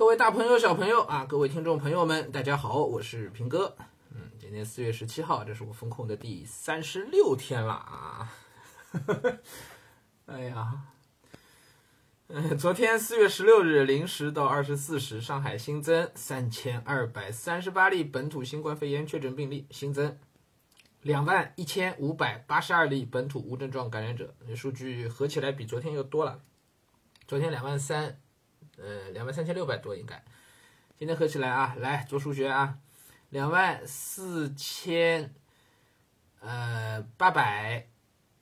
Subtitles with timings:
[0.00, 3.76] 各位大朋友、小朋友啊，各位听众朋友们，大家好，我是平哥。
[4.14, 8.32] 嗯，今天四月十七号，这是我封控的第三十六天了啊。
[10.24, 10.86] 哎呀，
[12.58, 20.18] 昨天四月十六日零时到二十四时，上海新增三千二百三十八例本土新冠肺炎确诊病例，新增
[21.02, 26.40] 两万一千五百八十二例本土无症状感染者，数据合起来比昨天又多了。
[27.26, 28.18] 昨天两万三，
[28.80, 30.24] 呃，两万三千六百多应该，
[30.96, 32.78] 今天合起来啊，来做数学啊，
[33.28, 35.34] 两万四千，
[36.40, 37.86] 呃，八百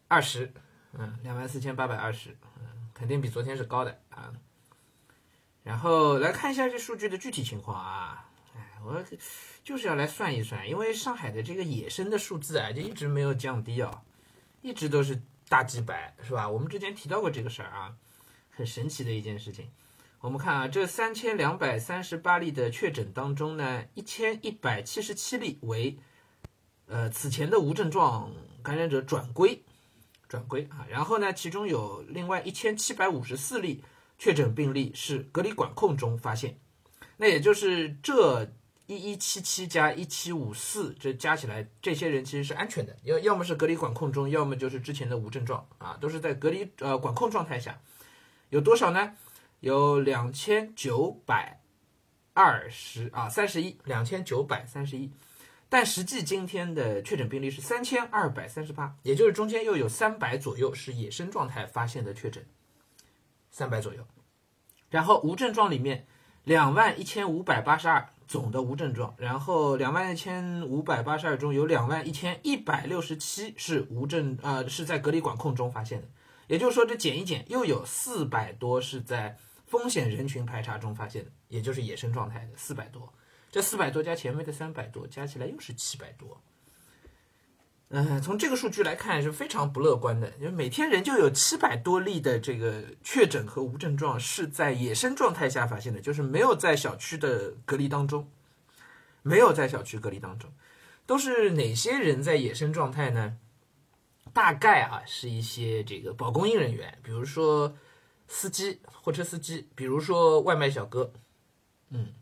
[0.06, 0.52] 二十，
[0.92, 4.32] 嗯，两万四千八百二十，嗯，肯定比昨天是高的啊。
[5.64, 9.04] 然后来看一下这数据的具体情况啊，哎，我
[9.64, 14.02] 就是要来算一算，因为上海的这个野生的数字啊，就一直没有降低啊，
[14.62, 16.48] 一直都是大几百，是吧？
[16.48, 17.96] 我们之前提到过这个事儿啊。
[18.50, 19.70] 很神奇的一件事情，
[20.20, 25.96] 我们看啊，这三千两百三十八例的确诊当中呢，一千一百七十七例为，
[26.88, 29.62] 呃，此前的无症状感染者转归，
[30.28, 33.84] 转归啊，然后呢，其中有另外一千七百五十四例
[34.18, 36.58] 确诊病例是隔离管控中发现，
[37.16, 38.42] 那也就是这
[38.86, 47.80] 一一七七加一七五四，这加起来，这些人其实是安全的，要要么是隔离管控中，要么就是之前的无症状啊，都是在隔离呃管控状态下。
[48.50, 49.12] 有多少呢？
[49.60, 51.60] 有两千九百
[52.32, 55.10] 二十啊，三十一，两千九百三十一。
[55.68, 62.46] 但实际今天的确诊病例是三千二百三十八，也就是中间又有三百左右是野生状态发现的确诊，
[63.50, 64.06] 三百左右。
[64.88, 66.06] 然后无症状里面
[66.44, 76.08] 两万一千五百八十二总的无症状，然后两万一千五百八十二中有两万一千一百六十七是无症啊，是在隔离管控中发现的。
[76.46, 79.36] 也就是说，这减一减，又有四百多是在
[79.68, 83.12] 风险人群排查中发现的，也就是野生状态的四百多。
[83.50, 86.40] 这四百多加前面的三百多，加起来又是七百多。
[87.90, 98.30] 嗯，从这个数据来看是非常不乐观的，因为每天仍旧有七百多例的这个确诊和无症状是在野生状态下发现的，就是没有在小区的隔离当中，
[99.22, 100.52] 没有在小区隔离当中，
[101.06, 103.38] 都是哪些人在野生状态呢？
[104.34, 107.74] 大概啊，是一些这个保供应人员，比如说
[108.28, 111.12] 司机、货车司机，比如说外卖小哥，
[111.90, 112.12] 嗯，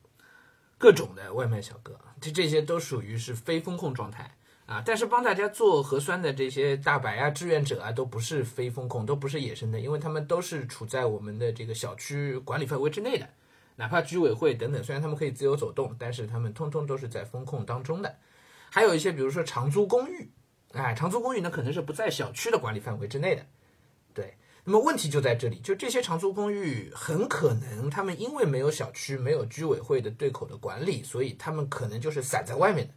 [0.78, 4.36] 各种的外卖小哥，这这些都属于是非风控状态
[4.66, 4.82] 啊。
[4.86, 13.28] 但是帮大家做核酸的这些大白啊、志愿者啊，都不是非风控，都不是野生的，因为他们都是处在我们的这个小区管理范围之内的，
[13.74, 18.16] 哪怕居委会等等，虽然他们可以自由走动，但是他们通通都是在风控当中的。
[18.70, 20.30] 还有一些，比如说长租公寓。
[20.72, 23.46] 哎，长租公寓呢，可能是不在小区的管理范围之内的，
[24.68, 32.94] 那么问题就在这里，就这些长租公寓很可能他们因为没有小区、没有居委会的对口的管理，所以他们可能就是散在外面的，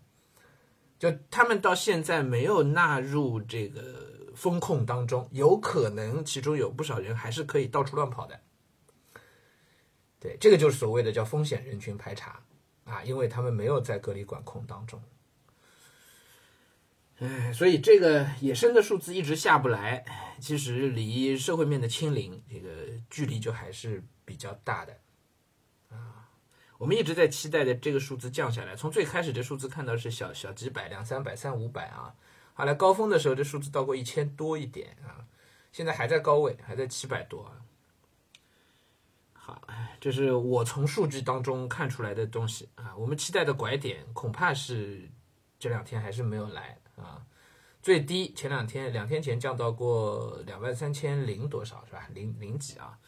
[0.97, 8.39] 就他们到现在没有纳入这个风控当中，有可能其中有不少人还是可以到处乱跑的。
[10.19, 12.41] 对，这个就是所谓的叫风险人群排查
[12.85, 14.99] 啊，因为他们没有在隔离管控当中。
[17.19, 20.05] 哎，所以这个野生的数字一直下不来，
[20.39, 22.69] 其实离社会面的清零这个
[23.09, 24.97] 距离就还是比较大的
[25.89, 26.29] 啊。
[26.77, 32.15] 我们一直在期待的这个数字降下来，从最开始这数字看到是小小几百、两三百、三五百啊，
[32.53, 35.27] 后来高峰的时候这数字到过一千多一点啊，
[35.73, 37.51] 现在还在高位，还在七百多啊。
[39.33, 39.61] 好，
[39.99, 42.95] 这是我从数据当中看出来的东西啊。
[42.95, 45.09] 我们期待的拐点恐怕是
[45.59, 46.77] 这两天还是没有来。
[46.99, 47.25] 啊，
[47.81, 52.07] 最低前两天两天前降到过两万三千零多少是吧？
[52.13, 52.99] 零零几啊？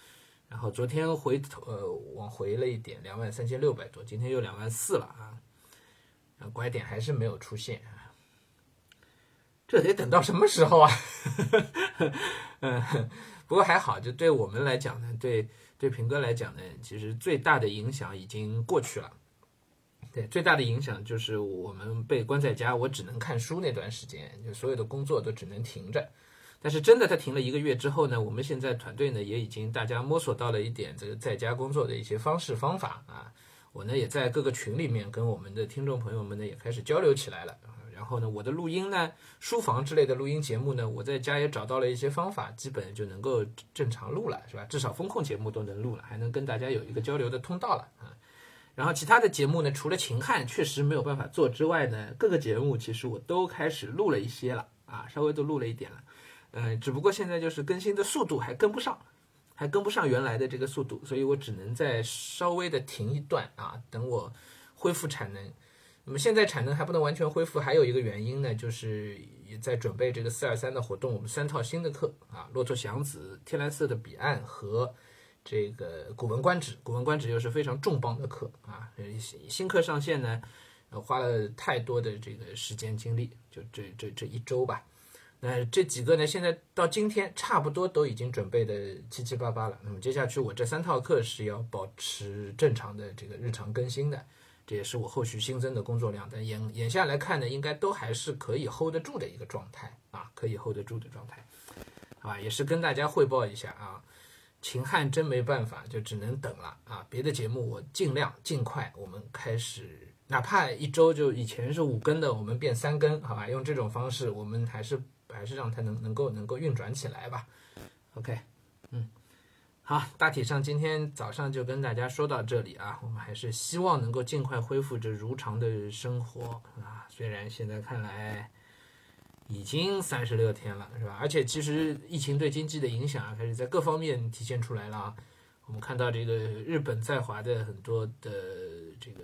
[0.48, 5.40] 然后昨天回头呃往回了一点，两万三千六百多，今天又两万四了啊！
[6.52, 8.12] 拐点还是没有出现啊，
[9.68, 10.92] 这得等到什么时候啊？
[12.62, 13.10] 嗯，
[13.48, 15.48] 不过还好，就对我们来讲呢，对
[15.78, 19.12] 对平哥来讲呢，其实最大的影响已经过去了。
[20.14, 26.08] 对，最大的影响就是我们被关在家，我只能看书那段时间，就所有的工作都只能停着。
[26.62, 33.32] 但是真的，他停了一个月之后呢，我们现在团队呢也已经大家摸索到了一点这个在家工作的一些方式方法啊。
[33.72, 37.58] 我呢也在各个群里面跟我们的听众朋友们呢也开始交流起来了。
[37.96, 44.66] 然后呢，我的录音呢，书房之类的录音节目呢，我在家也找到了一些方法，基本就能够正常录了，是吧？
[44.66, 48.12] 至少风控节目都能录了，还能跟大家有一个交流的通道了啊。
[48.74, 55.98] 然后其他的节目呢，除了秦汉确实没有办法做之外呢，各个节目其实我都开始录了一些了啊，稍微都录了一点了，
[56.52, 58.98] 嗯，只不过现在就是更新的速度还跟不上，
[59.54, 64.34] 还跟不上原来的这个速度，所以我只能再稍微的停一段啊，等我
[64.74, 65.52] 恢复产能。
[66.04, 74.96] 那么现在产能还不能完全恢复，还有一个原因呢，就是也在准备这个四二三的活动，我们三套新的课啊，骆驼祥子、天蓝色的彼岸和
[75.44, 80.42] 这个《古文观止》，《古文观止》又是非常重磅的课啊，新新课上线呢，
[80.92, 84.84] 花了太多的这个时间精力，就这这这一周吧。
[85.40, 89.80] 那这几个呢，现在到今天差不多都已经准备的七七八八了。
[89.84, 94.24] 那么接下去我这三套课是要保持正常的这个日常更新的。
[94.68, 101.44] 这也是我后续新增的工作量，但眼眼下来看呢，应该都还是可以 hold 得住的一个状态啊，可以 hold 得住的状态，
[102.20, 102.40] 好吧？
[102.40, 104.02] 也是跟大家汇报一下啊，
[104.62, 107.06] 秦汉真没办法，就只能等了啊。
[107.10, 113.48] 别的节目我尽量尽快，我们开始，哪怕一周就以前是五更的，我们变三更，好吧？
[113.50, 117.48] 用这种方式，我们还是还是让它能能够能够运转起来吧。
[118.14, 118.40] OK，
[118.92, 119.10] 嗯。
[119.84, 127.06] 好，大体上今天早上就跟大家说到这里啊，我们还是希望能够尽快恢复这如常的生活啊。
[127.10, 128.50] 虽然现在看来
[129.48, 131.18] 已经三十六天了，是吧？
[131.20, 135.16] 而且其实疫情对经济的影响啊开始在各方面体现出来了啊。
[135.66, 138.32] 我们看到这个日本在华的很多的
[139.00, 139.24] 这个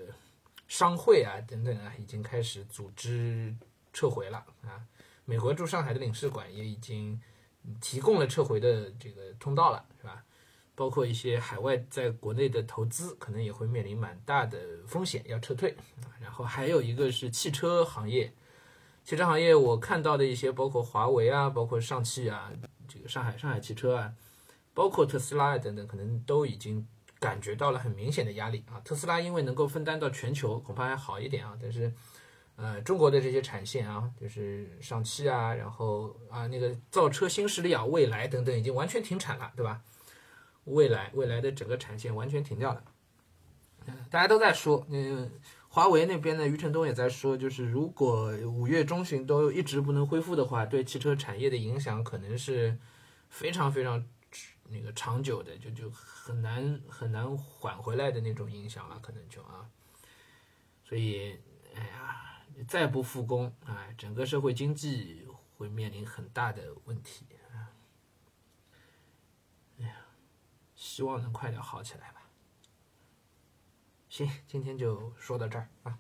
[0.68, 3.54] 商会啊等等啊，已经开始组织
[3.92, 4.82] 撤回了啊。
[5.26, 7.20] 美国驻上海的领事馆也已经
[7.82, 10.24] 提供了撤回的这个通道了，是吧？
[10.74, 15.76] 包括一些海外在国内的投资，可能也会面临蛮大的风险，要撤退。
[16.22, 18.32] 然后还有一个是汽车行业，
[19.08, 22.52] 汽车行业我看到的一些，包括华为啊，包括上汽啊，
[22.90, 24.12] 这个上海上海汽车啊，
[24.74, 26.86] 包括特斯拉啊等等，可能都已经
[27.18, 28.82] 感觉到了很明显的压力啊。
[28.84, 31.58] 特斯拉因为能够分担到全球，恐怕还好一点啊。
[31.62, 31.90] 但是，
[32.58, 39.82] 呃，中国的这些产线啊，就是上汽啊，然后啊那个造车新势力啊，蔚来等等，已经完全停产了，对吧？
[40.66, 42.84] 未来未来的整个产线完全停掉了，
[44.10, 45.32] 大家都在说，嗯，
[45.78, 52.80] 华为那边呢，余承东也在说，就是如果五月中旬都一直不能恢复的话，对汽车产业的影响可能是
[53.30, 54.04] 非常非常
[54.70, 59.70] 那个长久的，就就很难很难缓回来的那种影响了，可能就啊，
[60.84, 61.40] 所以，
[61.76, 65.28] 哎呀，再不复工啊，整个社会经济
[65.58, 67.70] 会面临很大的问题啊，
[69.80, 69.94] 哎呀。
[70.76, 72.17] 希望能快点好起来。
[74.18, 76.00] 行，今天就说到这儿啊。